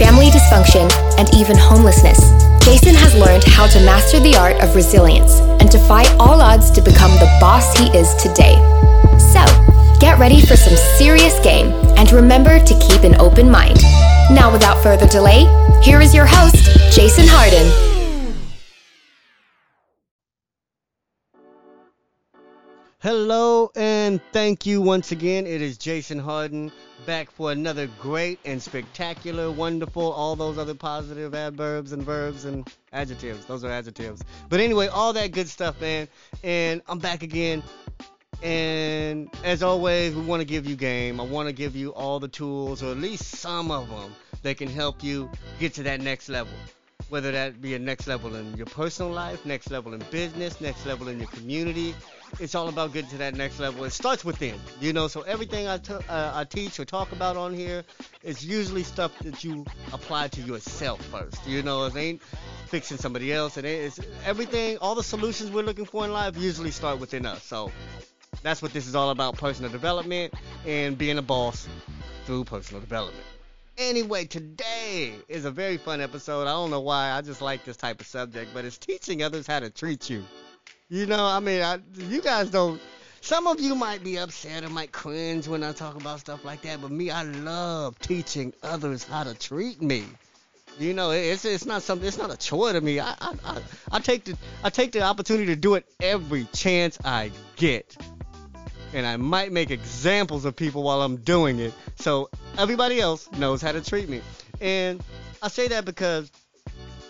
family 0.00 0.30
dysfunction, 0.30 0.90
and 1.18 1.28
even 1.34 1.58
homelessness, 1.58 2.32
Jason 2.64 2.94
has 2.94 3.14
learned 3.14 3.44
how 3.44 3.66
to 3.66 3.78
master 3.84 4.18
the 4.18 4.34
art 4.34 4.56
of 4.64 4.74
resilience 4.74 5.40
and 5.60 5.70
defy 5.70 6.04
all 6.16 6.40
odds 6.40 6.70
to 6.70 6.80
become 6.80 7.10
the 7.20 7.28
boss 7.38 7.76
he 7.78 7.88
is 7.94 8.14
today. 8.14 8.56
So, 9.20 9.44
get 10.00 10.18
ready 10.18 10.40
for 10.40 10.56
some 10.56 10.76
serious 10.96 11.38
game 11.40 11.72
and 11.98 12.10
remember 12.12 12.58
to 12.58 12.78
keep 12.88 13.02
an 13.02 13.20
open 13.20 13.50
mind. 13.50 13.82
Now, 14.32 14.50
without 14.50 14.82
further 14.82 15.06
delay, 15.06 15.44
here 15.82 16.00
is 16.00 16.14
your 16.14 16.26
host, 16.26 16.96
Jason 16.96 17.26
Hardin. 17.28 17.89
Hello 23.02 23.70
and 23.76 24.20
thank 24.30 24.66
you 24.66 24.82
once 24.82 25.10
again. 25.10 25.46
It 25.46 25.62
is 25.62 25.78
Jason 25.78 26.18
Hardin 26.18 26.70
back 27.06 27.30
for 27.30 27.50
another 27.50 27.88
great 27.98 28.38
and 28.44 28.62
spectacular, 28.62 29.50
wonderful, 29.50 30.12
all 30.12 30.36
those 30.36 30.58
other 30.58 30.74
positive 30.74 31.34
adverbs 31.34 31.92
and 31.92 32.02
verbs 32.02 32.44
and 32.44 32.70
adjectives. 32.92 33.46
Those 33.46 33.64
are 33.64 33.70
adjectives. 33.70 34.22
But 34.50 34.60
anyway, 34.60 34.88
all 34.88 35.14
that 35.14 35.32
good 35.32 35.48
stuff, 35.48 35.80
man. 35.80 36.08
And 36.44 36.82
I'm 36.88 36.98
back 36.98 37.22
again. 37.22 37.62
And 38.42 39.30
as 39.44 39.62
always, 39.62 40.14
we 40.14 40.20
want 40.20 40.42
to 40.42 40.46
give 40.46 40.66
you 40.66 40.76
game. 40.76 41.22
I 41.22 41.24
want 41.24 41.48
to 41.48 41.54
give 41.54 41.74
you 41.74 41.94
all 41.94 42.20
the 42.20 42.28
tools, 42.28 42.82
or 42.82 42.90
at 42.90 42.98
least 42.98 43.24
some 43.24 43.70
of 43.70 43.88
them, 43.88 44.14
that 44.42 44.58
can 44.58 44.68
help 44.68 45.02
you 45.02 45.30
get 45.58 45.72
to 45.74 45.84
that 45.84 46.02
next 46.02 46.28
level 46.28 46.52
whether 47.10 47.32
that 47.32 47.60
be 47.60 47.74
a 47.74 47.78
next 47.78 48.06
level 48.06 48.34
in 48.36 48.56
your 48.56 48.66
personal 48.66 49.10
life, 49.10 49.44
next 49.44 49.70
level 49.70 49.92
in 49.94 50.02
business, 50.10 50.60
next 50.60 50.86
level 50.86 51.08
in 51.08 51.18
your 51.18 51.28
community. 51.28 51.94
It's 52.38 52.54
all 52.54 52.68
about 52.68 52.92
getting 52.92 53.10
to 53.10 53.18
that 53.18 53.34
next 53.34 53.58
level. 53.58 53.84
It 53.84 53.90
starts 53.90 54.24
within, 54.24 54.54
you 54.80 54.92
know. 54.92 55.08
So 55.08 55.22
everything 55.22 55.66
I, 55.66 55.78
t- 55.78 55.92
uh, 55.92 56.32
I 56.34 56.44
teach 56.44 56.78
or 56.78 56.84
talk 56.84 57.10
about 57.10 57.36
on 57.36 57.52
here 57.52 57.84
is 58.22 58.44
usually 58.44 58.84
stuff 58.84 59.18
that 59.20 59.42
you 59.42 59.66
apply 59.92 60.28
to 60.28 60.40
yourself 60.40 61.04
first. 61.06 61.44
You 61.46 61.62
know, 61.62 61.84
it 61.86 61.96
ain't 61.96 62.22
fixing 62.66 62.96
somebody 62.96 63.32
else. 63.32 63.56
It 63.56 63.64
ain't. 63.64 63.84
It's 63.86 64.00
everything. 64.24 64.78
All 64.78 64.94
the 64.94 65.02
solutions 65.02 65.50
we're 65.50 65.64
looking 65.64 65.86
for 65.86 66.04
in 66.04 66.12
life 66.12 66.36
usually 66.38 66.70
start 66.70 67.00
within 67.00 67.26
us. 67.26 67.42
So 67.42 67.72
that's 68.42 68.62
what 68.62 68.72
this 68.72 68.86
is 68.86 68.94
all 68.94 69.10
about: 69.10 69.36
personal 69.36 69.70
development 69.72 70.32
and 70.64 70.96
being 70.96 71.18
a 71.18 71.22
boss 71.22 71.66
through 72.24 72.44
personal 72.44 72.80
development. 72.80 73.24
Anyway, 73.78 74.26
today 74.26 74.79
is 74.90 75.44
a 75.44 75.50
very 75.50 75.76
fun 75.76 76.00
episode. 76.00 76.42
I 76.42 76.52
don't 76.52 76.70
know 76.70 76.80
why. 76.80 77.12
I 77.12 77.20
just 77.20 77.40
like 77.40 77.64
this 77.64 77.76
type 77.76 78.00
of 78.00 78.06
subject, 78.06 78.50
but 78.52 78.64
it's 78.64 78.78
teaching 78.78 79.22
others 79.22 79.46
how 79.46 79.60
to 79.60 79.70
treat 79.70 80.10
you. 80.10 80.24
You 80.88 81.06
know, 81.06 81.24
I 81.24 81.38
mean, 81.40 81.62
I, 81.62 81.78
you 81.96 82.20
guys 82.20 82.50
don't. 82.50 82.80
Some 83.20 83.46
of 83.46 83.60
you 83.60 83.74
might 83.74 84.02
be 84.02 84.18
upset 84.18 84.64
or 84.64 84.70
might 84.70 84.92
cringe 84.92 85.46
when 85.46 85.62
I 85.62 85.72
talk 85.72 85.94
about 85.94 86.20
stuff 86.20 86.44
like 86.44 86.62
that, 86.62 86.80
but 86.80 86.90
me, 86.90 87.10
I 87.10 87.22
love 87.22 87.98
teaching 87.98 88.52
others 88.62 89.04
how 89.04 89.24
to 89.24 89.34
treat 89.34 89.80
me. 89.80 90.04
You 90.78 90.94
know, 90.94 91.10
it's 91.10 91.44
it's 91.44 91.66
not 91.66 91.82
something. 91.82 92.08
It's 92.08 92.18
not 92.18 92.32
a 92.32 92.36
chore 92.36 92.72
to 92.72 92.80
me. 92.80 92.98
I 92.98 93.14
I, 93.20 93.34
I, 93.44 93.62
I 93.92 93.98
take 94.00 94.24
the 94.24 94.36
I 94.64 94.70
take 94.70 94.92
the 94.92 95.02
opportunity 95.02 95.46
to 95.46 95.56
do 95.56 95.74
it 95.74 95.86
every 96.00 96.44
chance 96.52 96.98
I 97.04 97.30
get 97.56 97.96
and 98.92 99.06
I 99.06 99.16
might 99.16 99.52
make 99.52 99.70
examples 99.70 100.44
of 100.44 100.56
people 100.56 100.82
while 100.82 101.02
I'm 101.02 101.18
doing 101.18 101.60
it 101.60 101.72
so 101.96 102.28
everybody 102.58 103.00
else 103.00 103.30
knows 103.32 103.62
how 103.62 103.72
to 103.72 103.80
treat 103.80 104.08
me. 104.08 104.20
And 104.60 105.02
I 105.42 105.48
say 105.48 105.68
that 105.68 105.84
because, 105.84 106.30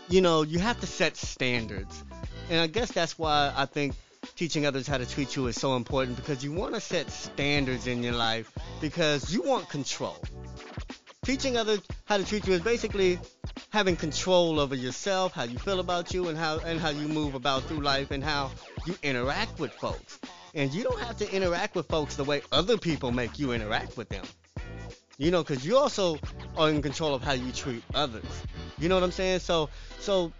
you 0.09 0.21
know, 0.21 0.43
you 0.43 0.59
have 0.59 0.81
to 0.81 0.87
set 0.87 1.17
standards. 1.17 2.05
And 2.49 2.61
I 2.61 2.67
guess 2.67 2.93
that's 2.93 3.19
why 3.19 3.53
I 3.57 3.67
think 3.67 3.95
teaching 4.37 4.67
others 4.67 4.87
how 4.87 4.99
to 4.99 5.07
treat 5.07 5.37
you 5.37 5.47
is 5.47 5.59
so 5.59 5.77
important 5.77 6.17
because 6.17 6.43
you 6.45 6.53
want 6.53 6.75
to 6.75 6.81
set 6.81 7.11
standards 7.11 7.87
in 7.87 8.03
your 8.03 8.15
life 8.15 8.53
because 8.81 9.33
you 9.33 9.43
want 9.43 9.69
control. 9.69 10.17
Teaching 11.25 11.57
others 11.57 11.81
how 12.07 12.17
to 12.17 12.25
treat 12.25 12.47
you 12.47 12.55
is 12.55 12.61
basically 12.61 13.19
having 13.71 13.97
control 13.97 14.59
over 14.59 14.75
yourself, 14.75 15.33
how 15.33 15.45
you 15.45 15.59
feel 15.59 15.81
about 15.81 16.13
you, 16.13 16.29
and 16.29 16.39
how 16.39 16.59
and 16.59 16.81
how 16.81 16.89
you 16.89 17.07
move 17.09 17.35
about 17.35 17.63
through 17.65 17.81
life, 17.81 18.11
and 18.11 18.25
how 18.25 18.51
you 18.87 18.97
interact 19.03 19.59
with 19.59 19.73
folks. 19.73 20.19
And 20.55 20.73
you 20.73 20.83
don't 20.83 20.99
have 21.01 21.19
to 21.19 21.33
interact 21.33 21.77
with 21.77 21.87
folks 21.87 22.17
the 22.17 22.25
way 22.25 22.43
other 22.51 22.79
people 22.79 23.13
make 23.13 23.39
you 23.39 23.53
interact 23.53 23.97
with 23.97 24.09
them. 24.09 24.25
You 25.21 25.31
know, 25.31 25.43
because 25.43 25.67
you 25.67 25.77
also 25.77 26.19
are 26.57 26.71
in 26.71 26.81
control 26.81 27.15
of 27.15 27.23
how 27.23 27.33
you 27.33 27.53
treat 27.53 27.83
others. 27.93 28.25
You 28.79 28.89
know 28.89 28.95
what 28.95 29.05
I'm 29.05 29.13
saying? 29.13 29.41
So, 29.41 29.69
so 29.99 30.33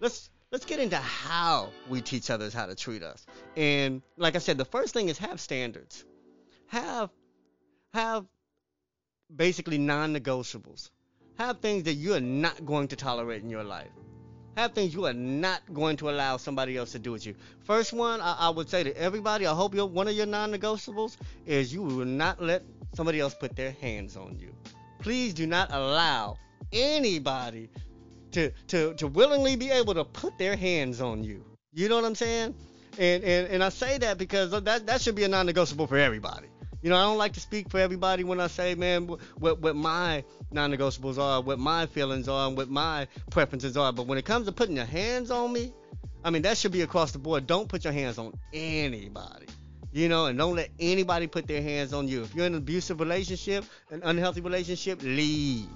let's 0.00 0.30
let's 0.50 0.64
get 0.64 0.80
into 0.80 0.96
how 0.96 1.68
we 1.90 2.00
teach 2.00 2.30
others 2.30 2.54
how 2.54 2.64
to 2.64 2.74
treat 2.74 3.02
us. 3.02 3.26
And 3.54 4.00
like 4.16 4.34
I 4.34 4.38
said, 4.38 4.56
the 4.56 4.64
first 4.64 4.94
thing 4.94 5.10
is 5.10 5.18
have 5.18 5.40
standards. 5.40 6.06
Have 6.68 7.10
have 7.92 8.24
basically 9.36 9.76
non-negotiables. 9.76 10.88
Have 11.36 11.60
things 11.60 11.82
that 11.82 11.92
you 11.92 12.14
are 12.14 12.20
not 12.20 12.64
going 12.64 12.88
to 12.88 12.96
tolerate 12.96 13.42
in 13.42 13.50
your 13.50 13.64
life 13.64 13.92
have 14.56 14.72
things 14.72 14.94
you 14.94 15.06
are 15.06 15.12
not 15.12 15.62
going 15.72 15.96
to 15.98 16.10
allow 16.10 16.36
somebody 16.36 16.76
else 16.76 16.92
to 16.92 16.98
do 16.98 17.12
with 17.12 17.26
you. 17.26 17.34
First 17.64 17.92
one, 17.92 18.20
I, 18.20 18.36
I 18.40 18.48
would 18.50 18.68
say 18.68 18.84
to 18.84 18.96
everybody, 18.96 19.46
I 19.46 19.54
hope 19.54 19.74
one 19.74 20.08
of 20.08 20.14
your 20.14 20.26
non-negotiables 20.26 21.16
is 21.46 21.72
you 21.72 21.82
will 21.82 22.04
not 22.04 22.42
let 22.42 22.62
somebody 22.94 23.20
else 23.20 23.34
put 23.34 23.56
their 23.56 23.72
hands 23.72 24.16
on 24.16 24.38
you. 24.38 24.54
Please 25.00 25.34
do 25.34 25.46
not 25.46 25.70
allow 25.72 26.38
anybody 26.72 27.68
to 28.32 28.50
to 28.68 28.94
to 28.94 29.06
willingly 29.06 29.56
be 29.56 29.70
able 29.70 29.94
to 29.94 30.04
put 30.04 30.36
their 30.38 30.56
hands 30.56 31.00
on 31.00 31.24
you. 31.24 31.44
You 31.72 31.88
know 31.88 31.96
what 31.96 32.04
I'm 32.04 32.14
saying? 32.14 32.54
And 32.98 33.24
and, 33.24 33.48
and 33.48 33.64
I 33.64 33.68
say 33.68 33.98
that 33.98 34.18
because 34.18 34.50
that 34.50 34.86
that 34.86 35.00
should 35.00 35.14
be 35.14 35.24
a 35.24 35.28
non-negotiable 35.28 35.86
for 35.86 35.98
everybody. 35.98 36.48
You 36.84 36.90
know, 36.90 36.96
I 36.96 37.04
don't 37.04 37.16
like 37.16 37.32
to 37.32 37.40
speak 37.40 37.70
for 37.70 37.78
everybody 37.80 38.24
when 38.24 38.40
I 38.40 38.46
say, 38.46 38.74
man, 38.74 39.08
what 39.38 39.58
what 39.58 39.74
my 39.74 40.22
non-negotiables 40.50 41.16
are, 41.16 41.40
what 41.40 41.58
my 41.58 41.86
feelings 41.86 42.28
are, 42.28 42.46
and 42.46 42.58
what 42.58 42.68
my 42.68 43.08
preferences 43.30 43.78
are. 43.78 43.90
But 43.90 44.06
when 44.06 44.18
it 44.18 44.26
comes 44.26 44.44
to 44.48 44.52
putting 44.52 44.76
your 44.76 44.84
hands 44.84 45.30
on 45.30 45.50
me, 45.50 45.72
I 46.22 46.28
mean, 46.28 46.42
that 46.42 46.58
should 46.58 46.72
be 46.72 46.82
across 46.82 47.12
the 47.12 47.18
board. 47.18 47.46
Don't 47.46 47.70
put 47.70 47.84
your 47.84 47.94
hands 47.94 48.18
on 48.18 48.34
anybody. 48.52 49.46
You 49.92 50.10
know, 50.10 50.26
and 50.26 50.36
don't 50.36 50.56
let 50.56 50.68
anybody 50.78 51.26
put 51.26 51.46
their 51.46 51.62
hands 51.62 51.94
on 51.94 52.06
you. 52.06 52.24
If 52.24 52.34
you're 52.34 52.44
in 52.44 52.52
an 52.52 52.58
abusive 52.58 53.00
relationship, 53.00 53.64
an 53.90 54.02
unhealthy 54.04 54.42
relationship, 54.42 55.00
leave. 55.02 55.66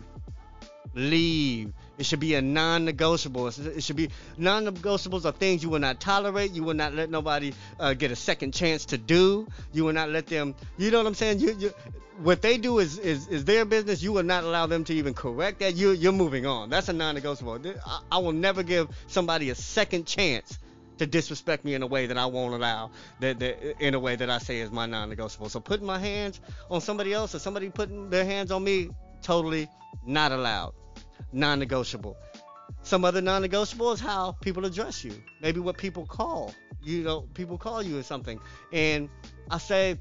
Leave. 0.94 1.72
It 1.98 2.06
should 2.06 2.20
be 2.20 2.34
a 2.34 2.42
non-negotiable. 2.42 3.48
It 3.48 3.82
should 3.82 3.96
be 3.96 4.10
non-negotiables 4.36 5.24
are 5.24 5.32
things 5.32 5.62
you 5.62 5.68
will 5.68 5.80
not 5.80 6.00
tolerate. 6.00 6.52
You 6.52 6.62
will 6.62 6.74
not 6.74 6.94
let 6.94 7.10
nobody 7.10 7.52
uh, 7.78 7.94
get 7.94 8.10
a 8.10 8.16
second 8.16 8.54
chance 8.54 8.86
to 8.86 8.98
do. 8.98 9.46
You 9.72 9.84
will 9.84 9.92
not 9.92 10.08
let 10.08 10.26
them. 10.26 10.54
You 10.76 10.90
know 10.90 10.98
what 10.98 11.06
I'm 11.06 11.14
saying? 11.14 11.40
You, 11.40 11.56
you, 11.58 11.74
what 12.18 12.42
they 12.42 12.58
do 12.58 12.78
is, 12.78 12.98
is 12.98 13.28
is 13.28 13.44
their 13.44 13.64
business. 13.64 14.02
You 14.02 14.12
will 14.12 14.22
not 14.22 14.44
allow 14.44 14.66
them 14.66 14.84
to 14.84 14.94
even 14.94 15.14
correct 15.14 15.60
that. 15.60 15.74
You 15.76 15.90
you're 15.90 16.12
moving 16.12 16.46
on. 16.46 16.70
That's 16.70 16.88
a 16.88 16.92
non-negotiable. 16.92 17.60
I, 17.84 18.00
I 18.12 18.18
will 18.18 18.32
never 18.32 18.62
give 18.62 18.88
somebody 19.06 19.50
a 19.50 19.54
second 19.54 20.06
chance 20.06 20.58
to 20.98 21.06
disrespect 21.06 21.64
me 21.64 21.74
in 21.74 21.82
a 21.82 21.86
way 21.86 22.06
that 22.06 22.18
I 22.18 22.26
won't 22.26 22.54
allow, 22.54 22.90
that, 23.20 23.38
that, 23.38 23.80
in 23.80 23.94
a 23.94 24.00
way 24.00 24.16
that 24.16 24.28
I 24.28 24.38
say 24.38 24.58
is 24.58 24.70
my 24.70 24.86
non-negotiable. 24.86 25.48
So 25.48 25.60
putting 25.60 25.86
my 25.86 25.98
hands 25.98 26.40
on 26.70 26.80
somebody 26.80 27.12
else 27.12 27.34
or 27.34 27.38
somebody 27.38 27.70
putting 27.70 28.10
their 28.10 28.24
hands 28.24 28.50
on 28.50 28.64
me, 28.64 28.90
totally 29.22 29.68
not 30.06 30.32
allowed 30.32 30.74
non 31.32 31.58
negotiable. 31.58 32.16
Some 32.82 33.04
other 33.04 33.20
non 33.20 33.42
negotiable 33.42 33.92
is 33.92 34.00
how 34.00 34.32
people 34.32 34.64
address 34.64 35.04
you. 35.04 35.12
Maybe 35.40 35.60
what 35.60 35.76
people 35.76 36.06
call. 36.06 36.54
You 36.82 37.02
know, 37.02 37.22
people 37.34 37.58
call 37.58 37.82
you 37.82 37.98
or 37.98 38.02
something. 38.02 38.40
And 38.72 39.08
I 39.50 39.58
say 39.58 39.98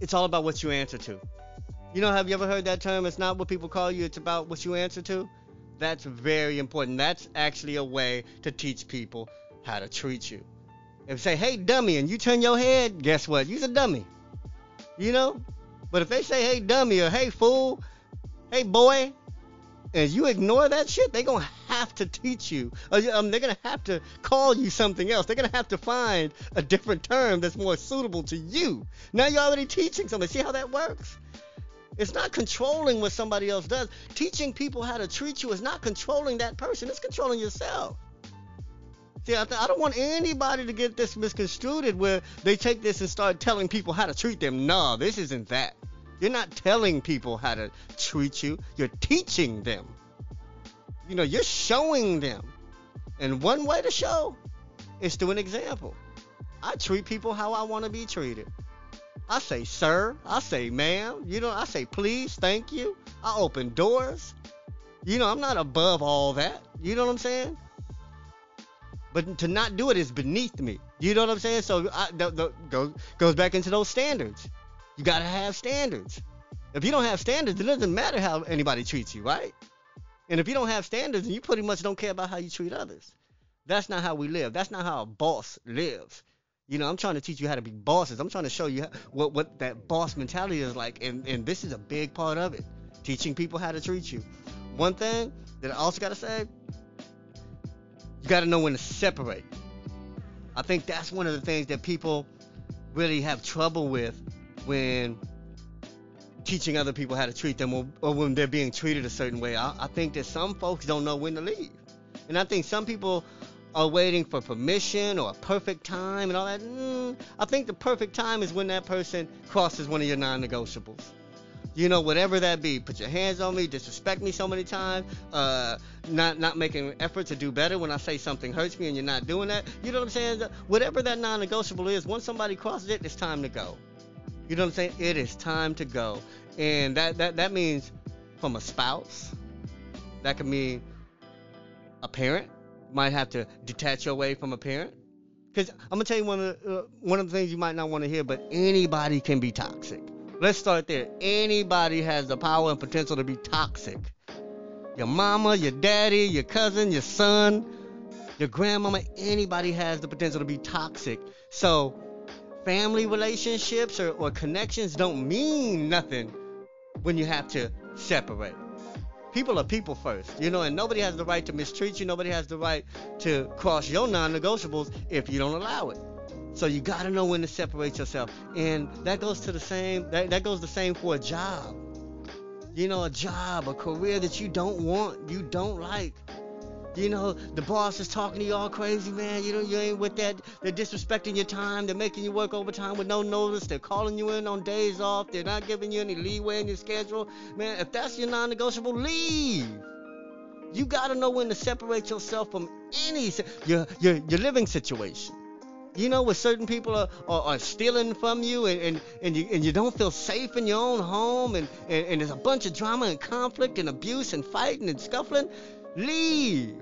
it's 0.00 0.14
all 0.14 0.24
about 0.24 0.44
what 0.44 0.62
you 0.62 0.70
answer 0.70 0.98
to. 0.98 1.20
You 1.94 2.00
know, 2.02 2.12
have 2.12 2.28
you 2.28 2.34
ever 2.34 2.46
heard 2.46 2.66
that 2.66 2.80
term? 2.80 3.06
It's 3.06 3.18
not 3.18 3.38
what 3.38 3.48
people 3.48 3.68
call 3.68 3.90
you, 3.90 4.04
it's 4.04 4.18
about 4.18 4.48
what 4.48 4.64
you 4.64 4.74
answer 4.74 5.02
to. 5.02 5.28
That's 5.78 6.04
very 6.04 6.58
important. 6.58 6.98
That's 6.98 7.28
actually 7.34 7.76
a 7.76 7.84
way 7.84 8.24
to 8.42 8.50
teach 8.50 8.88
people 8.88 9.28
how 9.64 9.78
to 9.78 9.88
treat 9.88 10.30
you. 10.30 10.44
If 11.06 11.20
say, 11.20 11.36
hey, 11.36 11.56
dummy, 11.56 11.96
and 11.96 12.10
you 12.10 12.18
turn 12.18 12.42
your 12.42 12.58
head, 12.58 13.02
guess 13.02 13.26
what? 13.26 13.46
You're 13.46 13.64
a 13.64 13.68
dummy. 13.68 14.04
You 14.98 15.12
know? 15.12 15.40
But 15.90 16.02
if 16.02 16.08
they 16.10 16.22
say, 16.22 16.42
hey, 16.42 16.60
dummy, 16.60 17.00
or 17.00 17.08
hey, 17.08 17.30
fool, 17.30 17.82
hey, 18.50 18.62
boy, 18.62 19.12
and 19.94 20.10
you 20.10 20.26
ignore 20.26 20.68
that 20.68 20.88
shit, 20.88 21.12
they're 21.12 21.22
gonna 21.22 21.48
have 21.68 21.94
to 21.96 22.06
teach 22.06 22.52
you. 22.52 22.70
Um, 22.90 23.30
they're 23.30 23.40
gonna 23.40 23.56
have 23.64 23.82
to 23.84 24.00
call 24.22 24.54
you 24.54 24.70
something 24.70 25.10
else. 25.10 25.26
They're 25.26 25.36
gonna 25.36 25.50
have 25.54 25.68
to 25.68 25.78
find 25.78 26.32
a 26.54 26.62
different 26.62 27.02
term 27.02 27.40
that's 27.40 27.56
more 27.56 27.76
suitable 27.76 28.22
to 28.24 28.36
you. 28.36 28.86
Now 29.12 29.26
you're 29.26 29.40
already 29.40 29.66
teaching 29.66 30.08
something. 30.08 30.28
See 30.28 30.40
how 30.40 30.52
that 30.52 30.70
works? 30.70 31.18
It's 31.96 32.14
not 32.14 32.32
controlling 32.32 33.00
what 33.00 33.12
somebody 33.12 33.50
else 33.50 33.66
does. 33.66 33.88
Teaching 34.14 34.52
people 34.52 34.82
how 34.82 34.98
to 34.98 35.08
treat 35.08 35.42
you 35.42 35.50
is 35.52 35.60
not 35.60 35.80
controlling 35.80 36.38
that 36.38 36.56
person. 36.56 36.88
It's 36.88 37.00
controlling 37.00 37.40
yourself. 37.40 37.96
See, 39.26 39.36
I, 39.36 39.44
th- 39.44 39.60
I 39.60 39.66
don't 39.66 39.80
want 39.80 39.96
anybody 39.96 40.64
to 40.64 40.72
get 40.72 40.96
this 40.96 41.16
misconstrued 41.16 41.98
where 41.98 42.22
they 42.44 42.56
take 42.56 42.82
this 42.82 43.00
and 43.00 43.10
start 43.10 43.40
telling 43.40 43.68
people 43.68 43.92
how 43.92 44.06
to 44.06 44.14
treat 44.14 44.38
them. 44.38 44.66
No, 44.66 44.96
this 44.96 45.18
isn't 45.18 45.48
that. 45.48 45.74
You're 46.20 46.30
not 46.30 46.50
telling 46.50 47.00
people 47.00 47.36
how 47.36 47.54
to 47.54 47.70
treat 47.96 48.42
you. 48.42 48.58
You're 48.76 48.90
teaching 49.00 49.62
them. 49.62 49.86
You 51.08 51.14
know, 51.14 51.22
you're 51.22 51.42
showing 51.42 52.20
them. 52.20 52.46
And 53.20 53.42
one 53.42 53.64
way 53.64 53.82
to 53.82 53.90
show 53.90 54.36
is 55.00 55.16
through 55.16 55.32
an 55.32 55.38
example. 55.38 55.94
I 56.62 56.74
treat 56.74 57.04
people 57.04 57.32
how 57.32 57.52
I 57.52 57.62
want 57.62 57.84
to 57.84 57.90
be 57.90 58.04
treated. 58.04 58.46
I 59.30 59.40
say 59.40 59.64
sir, 59.64 60.16
I 60.24 60.40
say 60.40 60.70
ma'am, 60.70 61.24
you 61.26 61.40
know, 61.40 61.50
I 61.50 61.64
say 61.64 61.84
please, 61.84 62.34
thank 62.34 62.72
you. 62.72 62.96
I 63.22 63.36
open 63.36 63.74
doors. 63.74 64.34
You 65.04 65.18
know, 65.18 65.28
I'm 65.28 65.40
not 65.40 65.56
above 65.56 66.02
all 66.02 66.32
that. 66.34 66.62
You 66.82 66.94
know 66.94 67.04
what 67.04 67.12
I'm 67.12 67.18
saying? 67.18 67.56
But 69.12 69.38
to 69.38 69.48
not 69.48 69.76
do 69.76 69.90
it 69.90 69.96
is 69.96 70.10
beneath 70.12 70.60
me. 70.60 70.78
You 70.98 71.14
know 71.14 71.22
what 71.22 71.30
I'm 71.30 71.38
saying? 71.38 71.62
So 71.62 71.88
I, 71.92 72.08
the, 72.16 72.30
the, 72.30 72.52
goes 72.70 72.92
goes 73.18 73.34
back 73.34 73.54
into 73.54 73.70
those 73.70 73.88
standards. 73.88 74.48
You 74.98 75.04
gotta 75.04 75.24
have 75.24 75.54
standards. 75.54 76.20
If 76.74 76.84
you 76.84 76.90
don't 76.90 77.04
have 77.04 77.20
standards, 77.20 77.60
it 77.60 77.64
doesn't 77.64 77.94
matter 77.94 78.20
how 78.20 78.42
anybody 78.42 78.82
treats 78.82 79.14
you, 79.14 79.22
right? 79.22 79.54
And 80.28 80.40
if 80.40 80.48
you 80.48 80.54
don't 80.54 80.68
have 80.68 80.84
standards, 80.84 81.24
then 81.24 81.32
you 81.32 81.40
pretty 81.40 81.62
much 81.62 81.82
don't 81.82 81.96
care 81.96 82.10
about 82.10 82.30
how 82.30 82.38
you 82.38 82.50
treat 82.50 82.72
others. 82.72 83.14
That's 83.66 83.88
not 83.88 84.02
how 84.02 84.16
we 84.16 84.26
live. 84.26 84.52
That's 84.52 84.72
not 84.72 84.84
how 84.84 85.02
a 85.02 85.06
boss 85.06 85.56
lives. 85.64 86.24
You 86.66 86.78
know, 86.78 86.88
I'm 86.88 86.96
trying 86.96 87.14
to 87.14 87.20
teach 87.20 87.40
you 87.40 87.46
how 87.46 87.54
to 87.54 87.62
be 87.62 87.70
bosses. 87.70 88.18
I'm 88.18 88.28
trying 88.28 88.44
to 88.44 88.50
show 88.50 88.66
you 88.66 88.82
how, 88.82 88.90
what 89.12 89.32
what 89.32 89.60
that 89.60 89.86
boss 89.86 90.16
mentality 90.16 90.60
is 90.62 90.74
like, 90.74 91.02
and 91.02 91.26
and 91.28 91.46
this 91.46 91.62
is 91.62 91.72
a 91.72 91.78
big 91.78 92.12
part 92.12 92.36
of 92.36 92.54
it. 92.54 92.64
Teaching 93.04 93.36
people 93.36 93.60
how 93.60 93.70
to 93.70 93.80
treat 93.80 94.10
you. 94.10 94.24
One 94.76 94.94
thing 94.94 95.32
that 95.60 95.70
I 95.70 95.74
also 95.76 96.00
gotta 96.00 96.16
say, 96.16 96.44
you 98.22 98.28
gotta 98.28 98.46
know 98.46 98.58
when 98.58 98.72
to 98.72 98.78
separate. 98.78 99.44
I 100.56 100.62
think 100.62 100.86
that's 100.86 101.12
one 101.12 101.28
of 101.28 101.34
the 101.34 101.40
things 101.40 101.68
that 101.68 101.82
people 101.82 102.26
really 102.94 103.20
have 103.20 103.44
trouble 103.44 103.88
with 103.88 104.20
when 104.68 105.18
teaching 106.44 106.76
other 106.78 106.92
people 106.92 107.16
how 107.16 107.26
to 107.26 107.32
treat 107.32 107.58
them 107.58 107.74
or, 107.74 107.86
or 108.00 108.14
when 108.14 108.34
they're 108.34 108.46
being 108.46 108.70
treated 108.70 109.04
a 109.04 109.10
certain 109.10 109.40
way. 109.40 109.56
I, 109.56 109.74
I 109.78 109.86
think 109.86 110.14
that 110.14 110.24
some 110.24 110.54
folks 110.54 110.86
don't 110.86 111.04
know 111.04 111.16
when 111.16 111.34
to 111.34 111.40
leave. 111.40 111.70
And 112.28 112.38
I 112.38 112.44
think 112.44 112.64
some 112.64 112.86
people 112.86 113.24
are 113.74 113.88
waiting 113.88 114.24
for 114.24 114.40
permission 114.40 115.18
or 115.18 115.30
a 115.30 115.34
perfect 115.34 115.84
time 115.84 116.30
and 116.30 116.36
all 116.36 116.46
that. 116.46 116.60
Mm, 116.60 117.16
I 117.38 117.44
think 117.44 117.66
the 117.66 117.74
perfect 117.74 118.14
time 118.14 118.42
is 118.42 118.52
when 118.52 118.68
that 118.68 118.86
person 118.86 119.28
crosses 119.48 119.88
one 119.88 120.00
of 120.00 120.06
your 120.06 120.16
non 120.16 120.42
negotiables. 120.42 121.02
You 121.74 121.88
know, 121.88 122.00
whatever 122.00 122.40
that 122.40 122.60
be. 122.60 122.80
Put 122.80 122.98
your 122.98 123.08
hands 123.08 123.40
on 123.40 123.54
me, 123.54 123.66
disrespect 123.66 124.20
me 124.20 124.32
so 124.32 124.48
many 124.48 124.64
times, 124.64 125.06
uh, 125.32 125.78
not 126.08 126.38
not 126.38 126.56
making 126.56 126.88
an 126.88 126.94
effort 126.98 127.26
to 127.26 127.36
do 127.36 127.52
better 127.52 127.78
when 127.78 127.90
I 127.90 127.98
say 127.98 128.18
something 128.18 128.52
hurts 128.52 128.78
me 128.80 128.88
and 128.88 128.96
you're 128.96 129.04
not 129.04 129.26
doing 129.26 129.48
that. 129.48 129.64
You 129.84 129.92
know 129.92 129.98
what 129.98 130.04
I'm 130.06 130.10
saying? 130.10 130.42
Whatever 130.66 131.02
that 131.02 131.18
non 131.18 131.40
negotiable 131.40 131.88
is, 131.88 132.06
once 132.06 132.24
somebody 132.24 132.56
crosses 132.56 132.88
it, 132.88 133.04
it's 133.04 133.14
time 133.14 133.42
to 133.42 133.48
go. 133.48 133.76
You 134.48 134.56
know 134.56 134.62
what 134.62 134.68
I'm 134.68 134.74
saying? 134.74 134.92
It 134.98 135.16
is 135.16 135.36
time 135.36 135.74
to 135.76 135.84
go. 135.84 136.22
And 136.56 136.96
that, 136.96 137.18
that, 137.18 137.36
that 137.36 137.52
means 137.52 137.92
from 138.38 138.56
a 138.56 138.60
spouse, 138.60 139.34
that 140.22 140.36
could 140.36 140.46
mean 140.46 140.82
a 142.02 142.08
parent, 142.08 142.48
might 142.92 143.12
have 143.12 143.28
to 143.30 143.46
detach 143.64 144.06
your 144.06 144.14
way 144.14 144.34
from 144.34 144.52
a 144.52 144.56
parent. 144.56 144.94
Because 145.52 145.70
I'm 145.70 145.90
gonna 145.90 146.04
tell 146.04 146.16
you 146.16 146.24
one 146.24 146.40
of 146.40 146.62
the, 146.62 146.78
uh, 146.78 146.82
one 147.00 147.20
of 147.20 147.30
the 147.30 147.36
things 147.36 147.50
you 147.50 147.58
might 147.58 147.74
not 147.74 147.90
want 147.90 148.04
to 148.04 148.10
hear, 148.10 148.24
but 148.24 148.46
anybody 148.50 149.20
can 149.20 149.40
be 149.40 149.52
toxic. 149.52 150.00
Let's 150.40 150.58
start 150.58 150.86
there. 150.86 151.08
Anybody 151.20 152.00
has 152.02 152.28
the 152.28 152.36
power 152.36 152.70
and 152.70 152.78
potential 152.78 153.16
to 153.16 153.24
be 153.24 153.36
toxic. 153.36 153.98
Your 154.96 155.08
mama, 155.08 155.56
your 155.56 155.72
daddy, 155.72 156.26
your 156.26 156.44
cousin, 156.44 156.92
your 156.92 157.02
son, 157.02 157.66
your 158.38 158.48
grandmama, 158.48 159.00
anybody 159.16 159.72
has 159.72 160.00
the 160.00 160.08
potential 160.08 160.38
to 160.38 160.44
be 160.44 160.58
toxic. 160.58 161.20
So 161.50 162.00
family 162.64 163.06
relationships 163.06 164.00
or, 164.00 164.10
or 164.10 164.30
connections 164.30 164.94
don't 164.94 165.26
mean 165.26 165.88
nothing 165.88 166.32
when 167.02 167.16
you 167.16 167.26
have 167.26 167.48
to 167.48 167.70
separate 167.94 168.54
people 169.32 169.58
are 169.58 169.64
people 169.64 169.94
first, 169.94 170.40
you 170.40 170.50
know, 170.50 170.62
and 170.62 170.74
nobody 170.74 171.00
has 171.00 171.16
the 171.16 171.24
right 171.24 171.44
to 171.46 171.52
mistreat 171.52 172.00
you. 172.00 172.06
Nobody 172.06 172.30
has 172.30 172.46
the 172.46 172.58
right 172.58 172.84
to 173.20 173.44
cross 173.56 173.88
your 173.88 174.08
non-negotiables 174.08 174.90
if 175.10 175.28
you 175.28 175.38
don't 175.38 175.54
allow 175.54 175.90
it. 175.90 175.98
So 176.54 176.66
you 176.66 176.80
got 176.80 177.02
to 177.02 177.10
know 177.10 177.24
when 177.24 177.42
to 177.42 177.46
separate 177.46 177.98
yourself, 177.98 178.30
and 178.56 178.92
that 179.04 179.20
goes 179.20 179.40
to 179.40 179.52
the 179.52 179.60
same. 179.60 180.10
That, 180.10 180.30
that 180.30 180.42
goes 180.42 180.60
the 180.60 180.66
same 180.66 180.94
for 180.94 181.14
a 181.14 181.18
job. 181.18 181.76
You 182.74 182.88
know, 182.88 183.04
a 183.04 183.10
job, 183.10 183.68
a 183.68 183.74
career 183.74 184.18
that 184.18 184.40
you 184.40 184.48
don't 184.48 184.82
want, 184.82 185.30
you 185.30 185.42
don't 185.42 185.80
like. 185.80 186.14
You 186.98 187.08
know, 187.08 187.32
the 187.32 187.62
boss 187.62 188.00
is 188.00 188.08
talking 188.08 188.40
to 188.40 188.44
you 188.44 188.54
all 188.54 188.68
crazy, 188.68 189.12
man. 189.12 189.44
You 189.44 189.52
know, 189.52 189.60
you 189.60 189.78
ain't 189.78 189.98
with 189.98 190.16
that. 190.16 190.34
They're 190.62 190.72
disrespecting 190.72 191.36
your 191.36 191.44
time. 191.44 191.86
They're 191.86 191.94
making 191.94 192.24
you 192.24 192.32
work 192.32 192.52
overtime 192.52 192.98
with 192.98 193.06
no 193.06 193.22
notice. 193.22 193.68
They're 193.68 193.78
calling 193.78 194.18
you 194.18 194.30
in 194.30 194.48
on 194.48 194.64
days 194.64 195.00
off. 195.00 195.30
They're 195.30 195.44
not 195.44 195.68
giving 195.68 195.92
you 195.92 196.00
any 196.00 196.16
leeway 196.16 196.60
in 196.60 196.66
your 196.66 196.76
schedule. 196.76 197.28
Man, 197.56 197.78
if 197.78 197.92
that's 197.92 198.18
your 198.18 198.28
non 198.28 198.50
negotiable, 198.50 198.94
leave. 198.94 199.68
You 200.72 200.86
got 200.86 201.08
to 201.08 201.14
know 201.14 201.30
when 201.30 201.48
to 201.50 201.54
separate 201.54 202.10
yourself 202.10 202.50
from 202.50 202.68
any 203.06 203.32
your, 203.64 203.86
your, 204.00 204.16
your 204.28 204.40
living 204.40 204.66
situation. 204.66 205.34
You 205.96 206.08
know, 206.08 206.22
where 206.22 206.34
certain 206.34 206.66
people 206.66 206.94
are, 206.94 207.08
are, 207.26 207.42
are, 207.42 207.58
stealing 207.58 208.14
from 208.14 208.42
you 208.44 208.66
and, 208.66 208.80
and, 208.80 209.00
and 209.20 209.36
you 209.36 209.48
and 209.50 209.64
you 209.64 209.72
don't 209.72 209.96
feel 209.96 210.12
safe 210.12 210.56
in 210.56 210.66
your 210.66 210.78
own 210.78 211.00
home 211.00 211.56
and, 211.56 211.66
and, 211.88 212.06
and 212.06 212.20
there's 212.20 212.30
a 212.30 212.36
bunch 212.36 212.66
of 212.66 212.74
drama 212.74 213.06
and 213.06 213.20
conflict 213.20 213.78
and 213.78 213.88
abuse 213.88 214.32
and 214.32 214.44
fighting 214.44 214.88
and 214.88 215.00
scuffling. 215.00 215.48
Leave. 215.98 216.76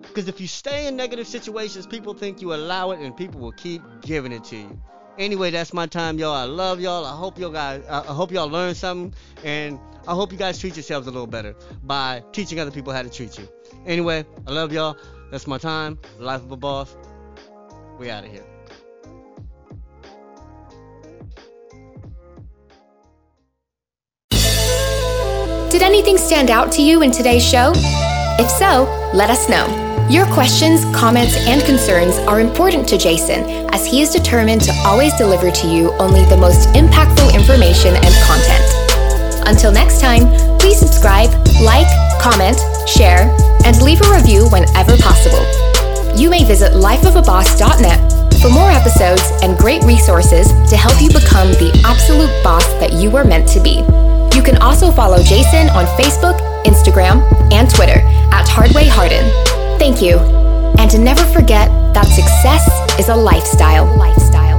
Because 0.00 0.26
if 0.26 0.40
you 0.40 0.46
stay 0.46 0.86
in 0.86 0.96
negative 0.96 1.26
situations, 1.26 1.86
people 1.86 2.14
think 2.14 2.40
you 2.40 2.54
allow 2.54 2.92
it 2.92 3.00
and 3.00 3.14
people 3.14 3.40
will 3.40 3.52
keep 3.52 3.82
giving 4.00 4.32
it 4.32 4.42
to 4.44 4.56
you. 4.56 4.80
Anyway, 5.18 5.50
that's 5.50 5.74
my 5.74 5.86
time, 5.86 6.18
y'all. 6.18 6.34
I 6.34 6.44
love 6.44 6.80
y'all. 6.80 7.04
I 7.04 7.14
hope 7.14 7.38
y'all 7.38 7.50
guys 7.50 7.84
I 7.90 8.00
hope 8.14 8.32
y'all 8.32 8.48
learn 8.48 8.74
something 8.74 9.14
and 9.44 9.78
I 10.08 10.14
hope 10.14 10.32
you 10.32 10.38
guys 10.38 10.58
treat 10.58 10.76
yourselves 10.76 11.06
a 11.06 11.10
little 11.10 11.26
better 11.26 11.54
by 11.82 12.22
teaching 12.32 12.58
other 12.58 12.70
people 12.70 12.94
how 12.94 13.02
to 13.02 13.10
treat 13.10 13.38
you. 13.38 13.46
Anyway, 13.84 14.24
I 14.46 14.50
love 14.50 14.72
y'all. 14.72 14.96
That's 15.30 15.46
my 15.46 15.58
time. 15.58 15.98
Life 16.18 16.42
of 16.42 16.52
a 16.52 16.56
boss. 16.56 16.96
We 17.98 18.10
out 18.10 18.24
of 18.24 18.30
here. 18.30 18.46
Did 25.70 25.82
anything 25.82 26.18
stand 26.18 26.50
out 26.50 26.72
to 26.72 26.82
you 26.82 27.02
in 27.02 27.12
today's 27.12 27.48
show? 27.48 27.70
If 28.40 28.50
so, 28.50 28.90
let 29.14 29.30
us 29.30 29.48
know. 29.48 29.68
Your 30.10 30.26
questions, 30.26 30.84
comments, 30.92 31.36
and 31.46 31.62
concerns 31.62 32.16
are 32.26 32.40
important 32.40 32.88
to 32.88 32.98
Jason 32.98 33.44
as 33.72 33.86
he 33.86 34.02
is 34.02 34.10
determined 34.10 34.62
to 34.62 34.72
always 34.84 35.14
deliver 35.14 35.48
to 35.48 35.68
you 35.68 35.92
only 36.00 36.24
the 36.24 36.36
most 36.36 36.70
impactful 36.70 37.32
information 37.32 37.94
and 37.94 38.14
content. 38.26 39.46
Until 39.46 39.70
next 39.70 40.00
time, 40.00 40.26
please 40.58 40.76
subscribe, 40.76 41.30
like, 41.62 41.86
comment, 42.20 42.58
share, 42.88 43.30
and 43.64 43.80
leave 43.80 44.00
a 44.00 44.10
review 44.10 44.48
whenever 44.50 44.96
possible. 44.96 45.46
You 46.18 46.30
may 46.30 46.42
visit 46.42 46.72
lifeofaboss.net 46.72 48.42
for 48.42 48.50
more 48.50 48.72
episodes 48.72 49.22
and 49.44 49.56
great 49.56 49.84
resources 49.84 50.48
to 50.68 50.76
help 50.76 51.00
you 51.00 51.10
become 51.10 51.52
the 51.62 51.70
absolute 51.86 52.42
boss 52.42 52.66
that 52.80 52.92
you 52.92 53.08
were 53.08 53.22
meant 53.22 53.46
to 53.50 53.60
be. 53.60 53.84
You 54.40 54.46
can 54.46 54.62
also 54.62 54.90
follow 54.90 55.18
Jason 55.22 55.68
on 55.68 55.84
Facebook, 56.00 56.40
Instagram, 56.64 57.20
and 57.52 57.68
Twitter 57.68 58.00
at 58.32 58.48
Hardway 58.48 58.88
Hardin. 58.88 59.28
Thank 59.78 60.00
you. 60.00 60.16
And 60.78 60.90
to 60.92 60.98
never 60.98 61.26
forget 61.26 61.68
that 61.92 62.06
success 62.06 62.66
is 62.98 63.10
a 63.10 63.14
lifestyle. 63.14 63.84
lifestyle. 63.98 64.49